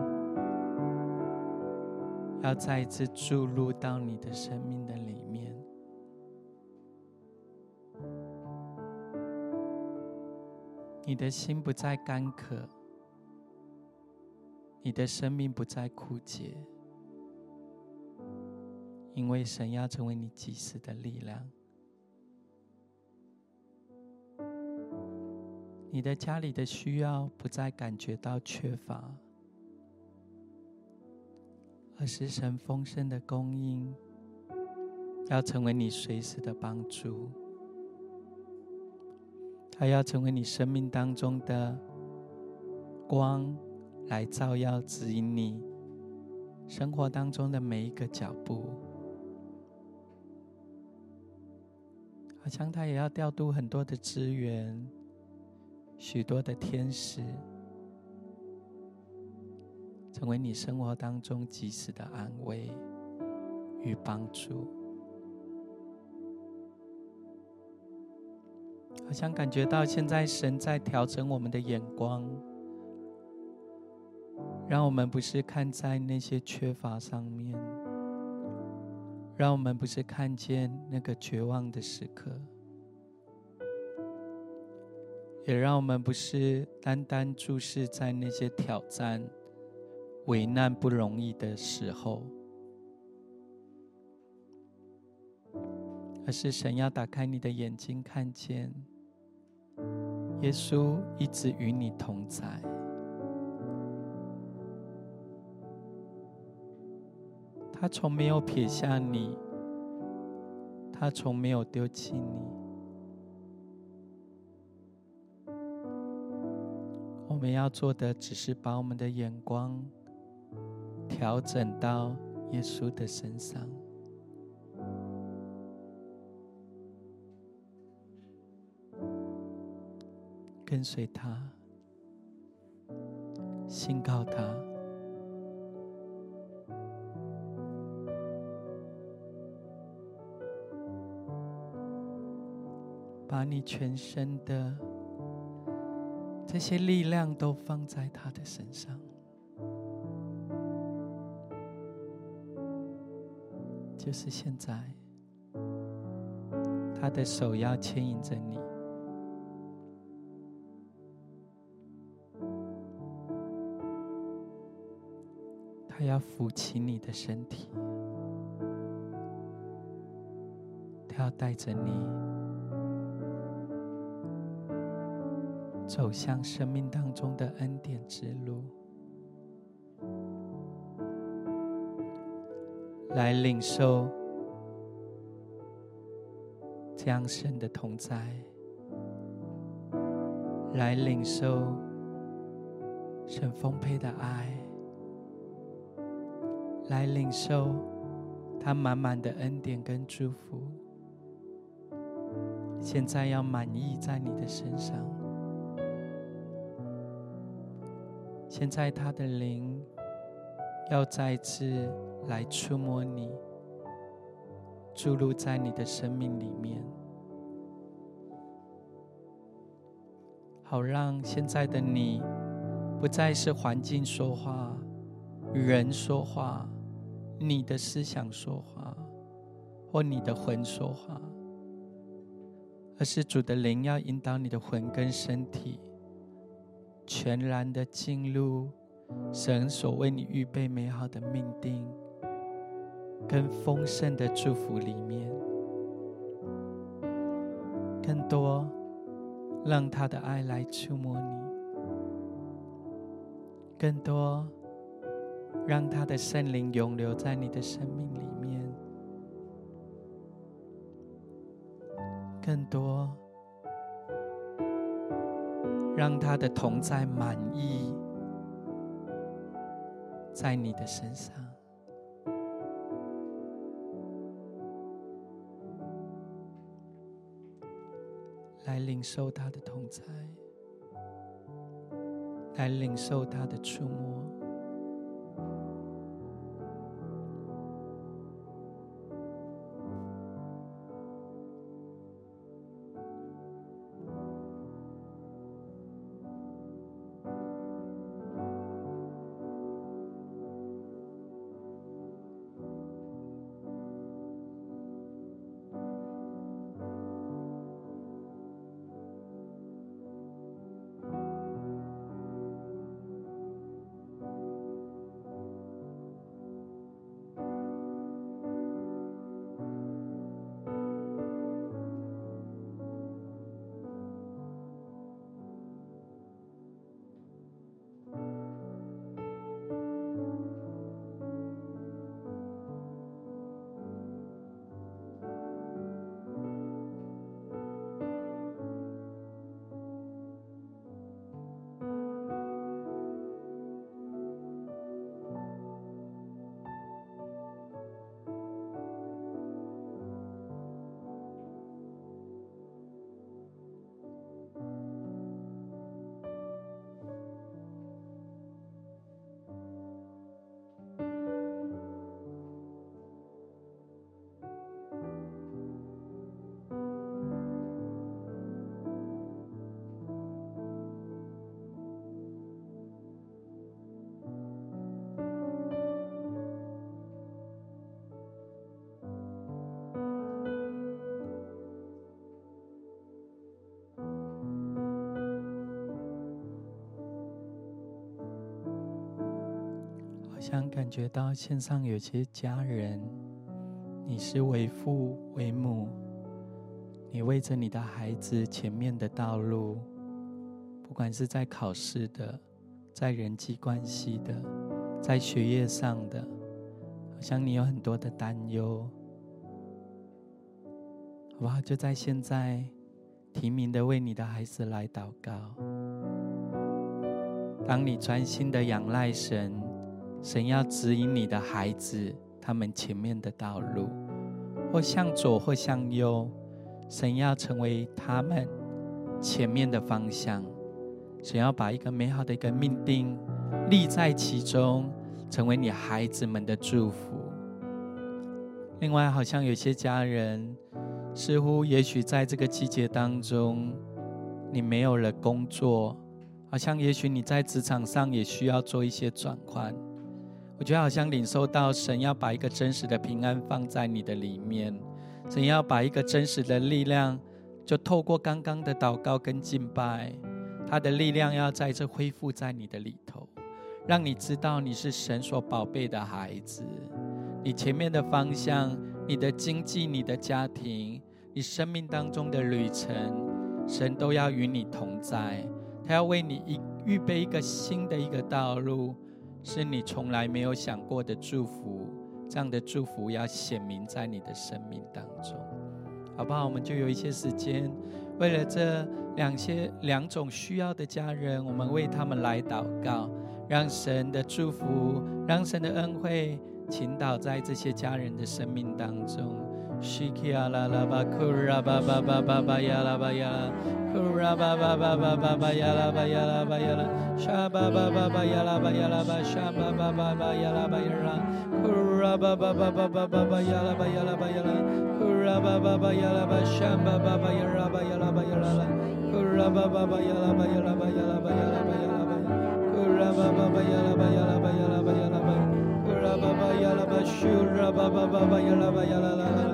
[2.42, 5.54] 要再一次注入到你的生命的里面。
[11.06, 12.66] 你的心不再干渴，
[14.80, 16.56] 你的生命不再枯竭，
[19.12, 21.38] 因为神要成为你即时的力量。
[25.94, 29.14] 你的家里的需要不再感觉到缺乏，
[31.96, 33.94] 而是神丰盛的供应，
[35.28, 37.30] 要成为你随时的帮助。
[39.70, 41.78] 他要成为你生命当中的
[43.06, 43.56] 光，
[44.08, 45.62] 来照耀、指引你
[46.66, 48.68] 生活当中的每一个脚步。
[52.40, 54.84] 好像他也要调度很多的资源，
[55.98, 57.22] 许多的天使，
[60.12, 62.70] 成为你生活当中及时的安慰
[63.82, 64.68] 与帮助。
[69.06, 72.24] 好像感觉到现在神在调整我们的眼光，
[74.68, 77.52] 让我们不是看在那些缺乏上面，
[79.36, 82.30] 让我们不是看见那个绝望的时刻，
[85.46, 89.22] 也让我们不是单单注视在那些挑战、
[90.26, 92.22] 危难不容易的时候，
[96.26, 98.72] 而是神要打开你的眼睛，看见。
[100.40, 102.46] 耶稣一直与你同在，
[107.72, 109.38] 他从没有撇下你，
[110.92, 112.63] 他从没有丢弃你。
[117.34, 119.84] 我们要做的只是把我们的眼光
[121.08, 122.14] 调整到
[122.52, 123.60] 耶稣的身上。
[130.64, 131.36] 跟随他，
[133.66, 134.54] 信靠他，
[143.26, 144.72] 把你全身的
[146.54, 148.96] 这些力量都放在他的身上，
[153.98, 154.80] 就是现在，
[156.94, 158.60] 他的手要牵引着你。
[165.88, 167.68] 他要扶起你的身体，
[171.08, 171.90] 他要带着你
[175.94, 178.64] 走向生命当中的恩典之路，
[183.10, 184.08] 来领受
[186.96, 188.26] 这样神的同在，
[190.72, 191.62] 来领受
[193.24, 194.52] 神丰沛的爱。
[196.88, 197.72] 来领受
[198.60, 200.60] 他满满的恩典跟祝福，
[202.80, 204.98] 现在要满溢在你的身上。
[208.56, 209.84] 现在他的灵
[210.88, 211.92] 要再次
[212.28, 213.34] 来触摸你，
[214.94, 216.80] 注入在你的生命里面，
[220.62, 222.22] 好让现在的你
[223.00, 224.72] 不再是环境说话，
[225.52, 226.64] 人说话。
[227.40, 228.96] 你的思想说话，
[229.90, 231.20] 或你的魂说话，
[233.00, 235.80] 而是主的灵要引导你的魂跟身体，
[237.06, 238.68] 全然的进入
[239.32, 241.86] 神所为你预备美好的命定，
[243.28, 245.30] 跟丰盛的祝福里面，
[248.02, 248.66] 更多
[249.64, 251.42] 让他的爱来触摸你，
[253.78, 254.46] 更多。
[255.66, 258.60] 让他的圣灵永留在你的生命里面，
[262.42, 263.16] 更多
[265.96, 267.94] 让他的同在满意
[270.32, 271.32] 在你的身上，
[278.66, 280.02] 来领受他的同在，
[282.56, 284.43] 来领受他的触摸。
[390.54, 393.00] 像感觉到线上有些家人，
[394.06, 395.88] 你是为父为母，
[397.10, 399.80] 你为着你的孩子前面的道路，
[400.84, 402.38] 不管是在考试的，
[402.92, 404.32] 在人际关系的，
[405.02, 408.88] 在学业上的，好像你有很多的担忧，
[411.32, 411.60] 好不好？
[411.60, 412.62] 就在现在，
[413.32, 415.32] 提名的为你的孩子来祷告。
[417.66, 419.63] 当你专心的仰赖神。
[420.24, 422.10] 神要指引你的孩子，
[422.40, 423.90] 他们前面的道路，
[424.72, 426.26] 或向左，或向右。
[426.88, 428.48] 神要成为他们
[429.20, 430.42] 前面的方向。
[431.22, 433.14] 神要把一个美好的一个命定
[433.68, 434.90] 立在其中，
[435.28, 437.18] 成为你孩子们的祝福。
[438.80, 440.56] 另外，好像有些家人，
[441.12, 443.74] 似乎也许在这个季节当中，
[444.50, 445.94] 你没有了工作，
[446.50, 449.74] 好像也许你在职场上也需要做一些转换。
[450.64, 454.74] 我觉得好像领受到神要把一个真实的平安放在你的里面，
[455.28, 457.20] 神要把一个真实的力量，
[457.66, 460.10] 就透过刚刚的祷告跟敬拜，
[460.66, 463.28] 他的力量要在这恢复在你的里头，
[463.86, 466.64] 让你知道你是神所宝贝的孩子，
[467.42, 468.74] 你前面的方向、
[469.06, 470.98] 你的经济、你的家庭、
[471.34, 472.88] 你生命当中的旅程，
[473.68, 475.46] 神都要与你同在，
[475.86, 478.96] 他要为你一预备一个新的一个道路。
[479.44, 481.86] 是你从来没有想过的祝福，
[482.30, 485.36] 这样的祝福要显明在你的生命当中，
[486.16, 486.46] 好不好？
[486.46, 487.70] 我们就有一些时间，
[488.18, 493.10] 为了这两些两种需要的家人，我们为他们来祷告，
[493.46, 496.38] 让神的祝福，让神的恩惠
[496.70, 499.43] 倾倒在这些家人的生命当中。
[503.92, 506.86] Kura ba ba ba ba ba ba ya la ba ya la ba ya la
[507.20, 510.14] sha ba ba ba ba ya la ba ya la ba sha ba ba ba
[510.18, 511.16] ba ya la ba ya la
[511.62, 514.42] Kura ba ba ba ba ba ba ba ya la ba ya la ba ya
[514.42, 514.56] la
[514.98, 517.96] Kura ba ba ba ya la ba sha ba ba ba ya la ba ya
[518.00, 518.66] la ba ya la
[519.12, 521.60] Kura ba ba ba ya la ba ya la ba ya la ba ya la
[521.68, 522.16] ba ya la ba
[522.72, 525.20] Kura ba ba ba ya la ba ya la ba ya la ba ya la
[525.28, 525.36] ba
[525.86, 528.98] Kura ba ba ya la ba shura ba ba ba ba ya la ba ya
[528.98, 529.53] la la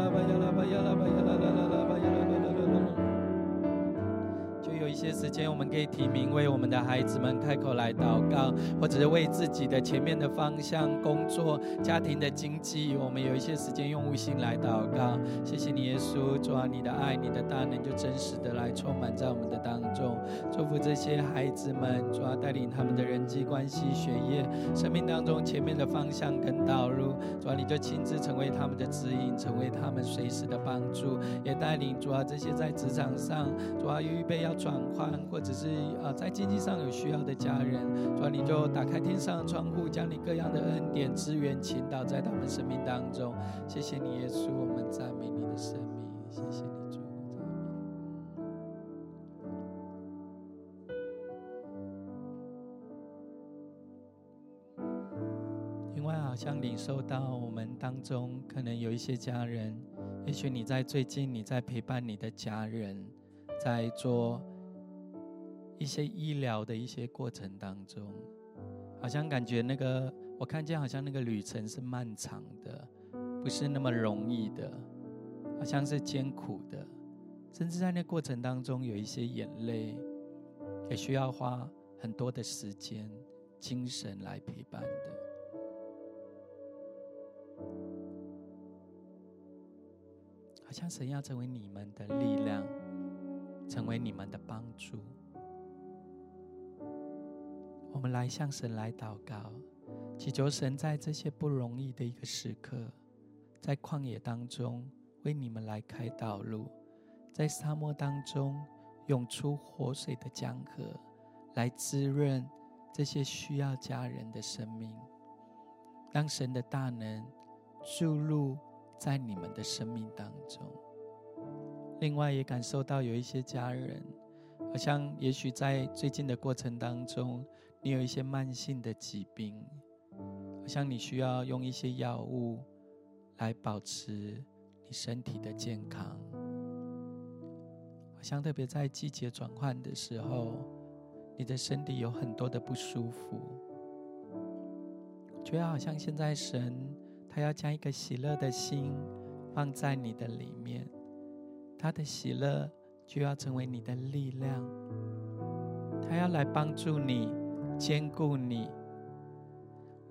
[4.91, 15.17] 一些时间，我们可以提名为我们的孩子们开口来祷告，或者是为自己的前面的方向、工作、家庭的经济，我们有一些时间用悟性来祷告。
[15.43, 20.17] 谢谢你，耶稣，主啊，你的爱、你的大能就真实的来充满在我们的当中。
[20.51, 27.15] 祝福这些孩子们，主啊，带领他们的人际关系、学业、生命当中前面的方向跟道路。
[27.39, 34.51] 主啊，你就亲自成为他们的指引，成为他们随时的帮助，也带领主啊这些在职场上，主啊预备要。
[34.61, 35.69] 转宽，或者是
[36.03, 37.81] 啊，在经济上有需要的家人，
[38.15, 43.33] 主啊，你就打开天上的窗户，将你各样的恩典资源倾倒在他们生命当中。
[43.67, 45.89] 谢谢你，耶稣，我们赞美你的生命。
[46.29, 46.99] 谢谢你，主，
[55.95, 59.77] 另外，好像领受到我们当中可能有一些家人，
[60.25, 63.05] 也许你在最近你在陪伴你的家人。
[63.63, 64.41] 在做
[65.81, 68.13] 一些医疗的一些过程当中，
[69.01, 72.87] 好像感觉那个我看见好像那个旅程是漫长的，
[73.41, 74.71] 不是那么容易的，
[75.57, 76.85] 好像是艰苦的，
[77.51, 79.97] 甚至在那过程当中有一些眼泪，
[80.87, 81.67] 也需要花
[81.97, 83.09] 很多的时间、
[83.59, 84.87] 精神来陪伴的，
[90.63, 92.63] 好像神要成为你们的力量。
[93.67, 94.97] 成为你们的帮助，
[97.93, 99.51] 我们来向神来祷告，
[100.17, 102.91] 祈求神在这些不容易的一个时刻，
[103.59, 104.89] 在旷野当中
[105.23, 106.67] 为你们来开道路，
[107.31, 108.59] 在沙漠当中
[109.07, 110.99] 涌出活水的江河，
[111.55, 112.47] 来滋润
[112.93, 114.95] 这些需要家人的生命，
[116.11, 117.25] 让神的大能
[117.97, 118.57] 注入
[118.97, 120.61] 在你们的生命当中。
[121.99, 124.03] 另外也感受到有一些家人，
[124.59, 127.45] 好像也许在最近的过程当中，
[127.81, 129.55] 你有一些慢性的疾病，
[130.61, 132.59] 好像你需要用一些药物
[133.37, 134.43] 来保持
[134.85, 136.05] 你身体的健康。
[138.15, 140.53] 好像特别在季节转换的时候，
[141.35, 143.41] 你的身体有很多的不舒服，
[145.43, 146.77] 觉得好像现在神
[147.27, 148.93] 他要将一个喜乐的心
[149.55, 150.87] 放在你的里面，
[151.79, 152.69] 他的喜乐
[153.07, 154.63] 就要成为你的力量，
[156.03, 157.27] 他要来帮助你，
[157.81, 158.69] 坚固你，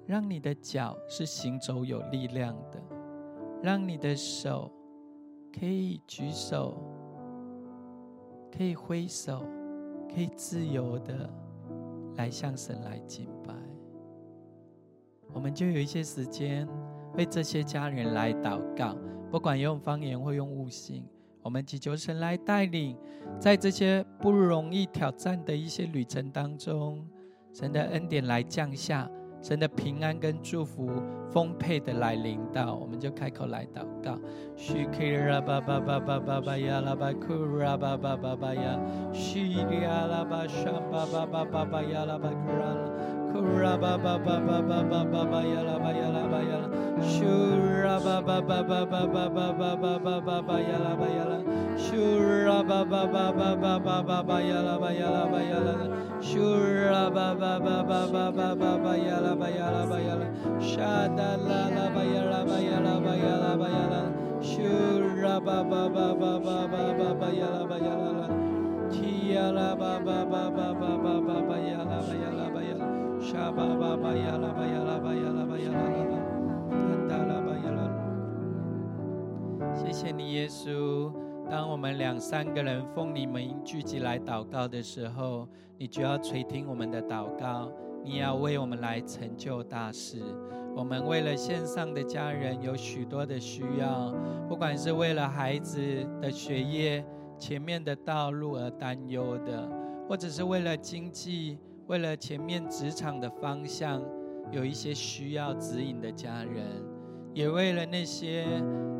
[0.04, 2.82] 让你的脚是行走有力量的，
[3.62, 4.68] 让你的手
[5.56, 6.76] 可以举手，
[8.50, 9.46] 可以挥手，
[10.12, 11.30] 可以自由的
[12.16, 13.54] 来向神来敬拜。
[15.32, 16.68] 我们就有一些时间
[17.16, 18.96] 为这些家人来祷告。
[19.30, 21.04] 不管用方言或用悟性，
[21.40, 22.98] 我们祈求神来带领，
[23.38, 27.08] 在这些不容易挑战的一些旅程当中，
[27.52, 29.08] 神的恩典来降下，
[29.42, 30.88] 神的平安跟祝福，
[31.30, 34.18] 丰沛的来临到，我们就开口来祷告。
[47.00, 51.38] Shura ba ba ba ba ba ba ba ba ba ba ba ba yala ba yala.
[51.80, 55.74] Shura ba ba ba ba ba ba ba ba yala ba yala ba yala.
[56.20, 60.26] Shura ba ba ba ba ba ba ba ba yala ba yala ba yala.
[60.60, 64.00] Shada la la ba yala ba yala ba yala ba yala.
[64.44, 68.28] Shura ba ba ba ba ba ba ba ba yala ba yala la.
[69.30, 72.86] Yala ba ba ba ba ba ba ba ba yala ba yala ba yala.
[73.22, 76.29] Shaba ba ba yala ba yala ba yala ba yala la.
[79.74, 81.12] 谢谢你，耶稣。
[81.50, 87.70] 当我们两三个人奉你名聚集来祷告的时候，你就要垂听我们的祷告，
[88.04, 90.22] 你要为我们来成就大事。
[90.76, 94.14] 我们为了线上的家人有许多的需要，
[94.48, 95.80] 不管是为了孩子
[96.20, 97.04] 的学业、
[97.36, 99.68] 前面的道路而担忧的，
[100.08, 101.58] 或者是为了经济。
[101.88, 104.00] 为了前面职场的方向，
[104.50, 106.64] 有一些需要指引的家人，
[107.32, 108.46] 也为了那些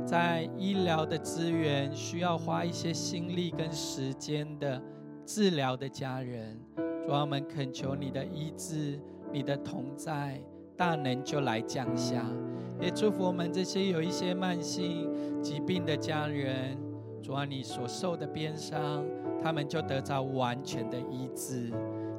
[0.06, 4.80] 在医疗的资源需要花一些心力跟时间的
[5.26, 6.58] 治疗的家人，
[7.04, 9.00] 主啊，我们恳求你的医治，
[9.32, 10.40] 你的同在，
[10.76, 12.24] 大能就来降下。
[12.80, 15.10] 也祝福我们这些有一些慢性
[15.42, 16.78] 疾病的家人，
[17.22, 19.04] 主啊，你所受的鞭伤，
[19.42, 21.70] 他们就得到完全的医治。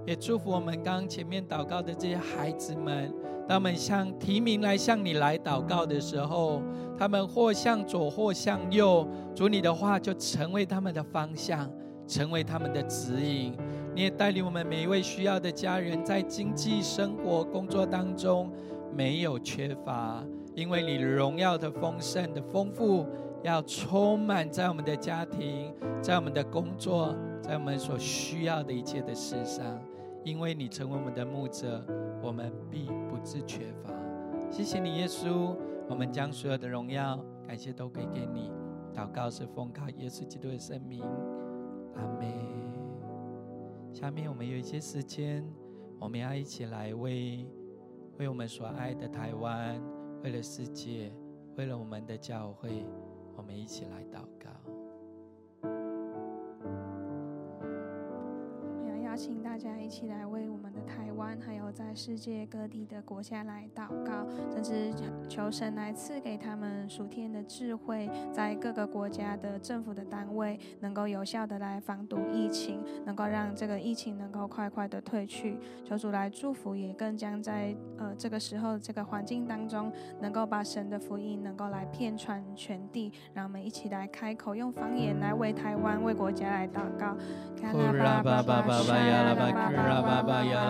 [0.06, 3.14] 也祝福我们刚刚前面祷告的这些孩子们，
[3.48, 6.62] 当他们向提名来向你来祷告的时候，
[6.98, 11.70] 他们或向左或向右，主你的话就成为他们的方向，
[12.08, 13.56] 成为他们的指引。
[13.94, 18.50] 你也带领我们每一位需要的家人，在经济、生活、工作当中
[18.96, 20.24] 没有缺乏，
[20.56, 23.06] 因为你荣耀的丰盛的丰富
[23.44, 25.72] 要充满在我们的家庭，
[26.02, 29.80] 在我们的工作，在我们所需要的一切的事上。
[30.24, 31.84] 因为你成为我们的牧者，
[32.22, 33.92] 我们必不致缺乏。
[34.52, 35.56] 谢谢你，耶稣。
[35.90, 38.50] 我们将所有的荣耀、感谢都归给你。
[38.94, 41.02] 祷告是奉靠耶稣基督的圣名，
[41.96, 42.32] 阿门。
[43.92, 45.46] 下面我们有一些时间，
[46.00, 47.46] 我们要一起来为
[48.20, 49.82] 为我们所爱的台湾，
[50.24, 51.12] 为了世界，
[51.58, 52.86] 为了我们的教会，
[53.36, 54.24] 我们一起来祷
[59.12, 59.22] 邀。
[59.24, 64.94] 请大家一起来为我们台湾，还有在世界各地的国家来祷告，甚至
[65.30, 75.58] 求神来赐给他们属天的智慧，在各个国家的政府的单位能够有效的来防堵疫情，能够让这个疫情能够快快的退去。
[75.86, 83.12] 求主来祝福，也更将在呃这个时候这个环境当中，能够把神的福音能够来遍传全地。
[83.34, 87.16] 让我们一起来开口，用方言来为台湾、为国家来祷告。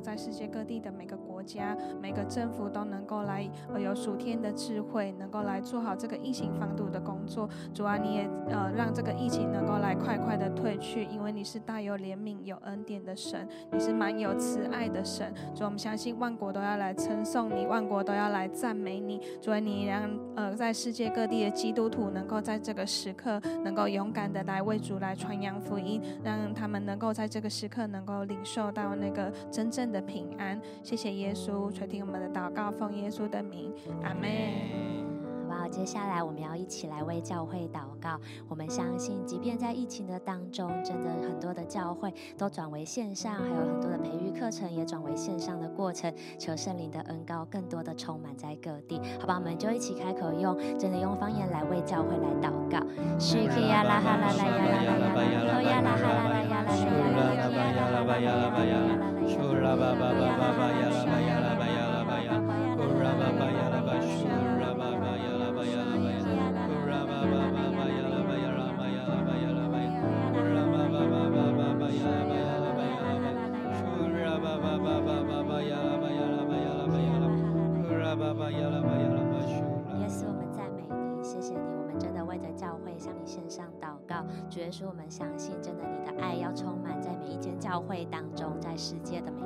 [0.00, 7.48] 在世界各地的每个国家，每个政府都能够来呃有属天的智慧，能够来做好这个疫情防堵的工作。
[7.74, 15.32] 主啊，你也呃让这个疫情能够来快快的退去，因为你是大有怜悯、有恩典的神，你是满有慈爱的神。
[15.54, 19.20] 主，我们相信万国都要来称颂你，万国都要来赞美你。
[19.40, 30.60] 主啊，你让呃在世界各地的基督徒能够在这个时刻能够勇敢的来为主来传扬福音，让他们能够在这个时刻能够领受到那个真正的平安。
[30.82, 33.72] 谢谢耶稣垂听我们的祷告，奉耶稣的名，
[34.02, 35.09] 阿门。
[35.50, 35.66] 不好？
[35.68, 38.20] 接下来我们要一起来为教会祷告。
[38.48, 46.12] 我们相信，即便在疫情的当中，真的很多的教会都转为线上，还有很多的培育课程也转为线上的过程。
[46.38, 49.34] 求圣灵的恩膏更多的充满在各地，好吧？
[49.36, 52.78] 我们就一起开口用，真的用方言来为教会来祷告。
[53.18, 59.18] 是可呀啦哈啦啦呀啦啦呀啦，哦呀啦哈啦啦呀啦啦呀啦啦呀啦啦呀啦啦呀啦啦。
[59.26, 62.38] 是啦吧吧吧吧吧呀啦吧呀啦吧呀啦吧呀，
[62.78, 63.49] 哦啦吧吧
[84.70, 84.86] 使。
[84.86, 89.39] 我们相信，真的你的爱要充满在每一间教会当中，在世界的。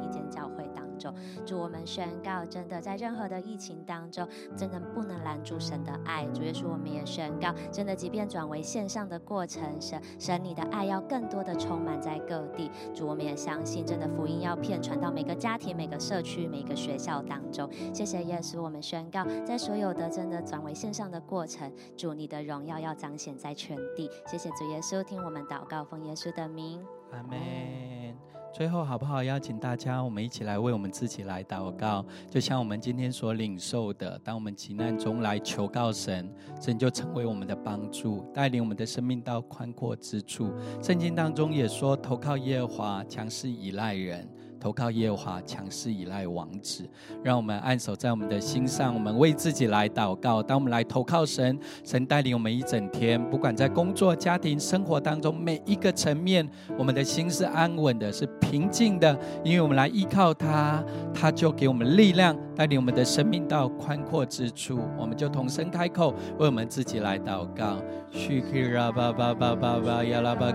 [1.44, 6.26] 主，我们宣告，真的在任何的疫情当中，真的不能拦住神的爱。
[6.34, 12.70] 主耶稣，我们也宣告，真的即便转为线上的过程，神神你的爱要更多的充满在各地。
[12.94, 17.70] 主，我们也相信，真的福音要遍传到每个家庭、每个社区、每个学校当中。
[17.92, 24.10] 谢谢耶稣，我们宣告，在所有的真的转为线上的过程，主你的荣耀要彰显在全地。
[24.26, 28.33] 谢谢主耶稣，听我们祷告，奉耶稣的名，阿门。
[28.54, 29.20] 最后，好不好？
[29.24, 32.06] 邀请大家，我们一起来为我们自己来祷告。
[32.30, 40.52] 就像我们今天所领受的，当我们急难中来求告神，神就成为我们的帮助，带领我们的生命到宽阔之处。
[40.80, 44.24] 圣经当中也说：“投靠耶和华，强势依赖人。”
[44.64, 46.88] 投靠耶和华，强势倚赖王子。
[47.22, 50.42] 让我们按手在我们的心上，我们为自己来祷告。
[50.42, 56.48] 当我们来投靠神，神带领我们一整天，不管在工作、家庭、生活当中每一个层面，
[56.78, 64.80] 我们的心是安稳的，是平静的，因为我们来依靠他，他就给我们力量，带领我们的生命到宽阔之处。
[64.96, 67.76] 我们就同声开口，为我们自己来祷告。
[68.14, 70.46] 巴巴呀啦巴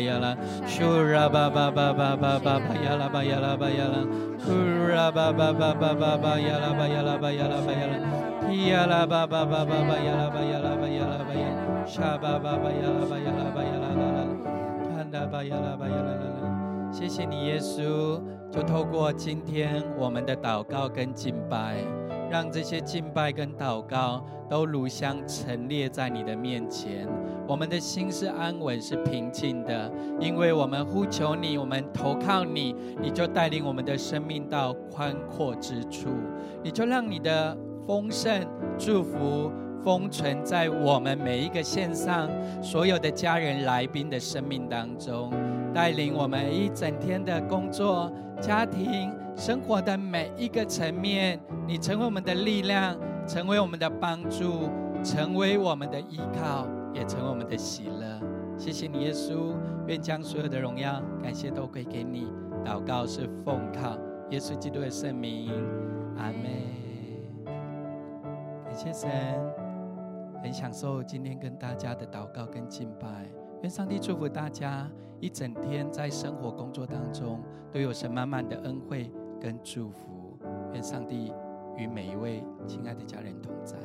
[0.00, 0.38] 呀啦
[2.16, 3.56] 巴巴呀啦，
[4.44, 4.52] 呼
[4.92, 7.94] 啦巴巴巴巴巴巴呀啦巴呀啦巴呀啦巴呀啦，
[8.50, 11.46] 提呀啦巴巴巴巴巴呀啦巴呀啦巴呀啦巴呀，
[11.86, 14.26] 沙巴巴巴呀啦巴呀啦巴呀啦啦啦，
[14.96, 16.90] 看哒巴呀啦巴呀啦啦啦。
[16.92, 18.20] 谢谢你，耶稣，
[18.50, 21.76] 就透过今天我们的祷告跟敬拜，
[22.32, 27.06] 让这些敬拜跟祷告都如香陈列在你的面前。
[27.46, 36.08] 我们的心是安稳、是平静的，因为我们呼求你，我们投靠你，你就带领我们的生命到宽阔之处，
[36.64, 37.54] 你就让你的
[37.86, 38.46] 丰盛、
[38.78, 39.52] 祝福
[39.84, 42.30] 封存在我们每一个线上
[42.62, 45.30] 所有的家人、来宾的生命当中，
[45.74, 48.10] 带领我们一整天的工作、
[48.40, 54.68] 家庭、生活的每一个层面，你成为我们的力量，成为我们的帮助，
[55.02, 56.66] 成为我们的依靠。
[56.94, 58.20] 也成为我们的喜乐，
[58.58, 59.54] 谢谢你，耶稣。
[59.86, 62.30] 愿将所有的荣耀、感谢都归给你。
[62.62, 63.96] 祷告是奉靠
[64.28, 65.50] 耶稣基督的圣名，
[66.18, 67.46] 阿门。
[68.66, 69.10] 感谢神，
[70.42, 73.26] 很享受今天跟大家的祷告跟敬拜。
[73.62, 74.86] 愿上帝祝福大家
[75.18, 77.40] 一整天在生活工作当中
[77.72, 79.10] 都有神满满的恩惠
[79.42, 80.22] 跟祝福。
[80.72, 81.32] 愿上帝
[81.76, 83.76] 与每一位亲爱的家人同在。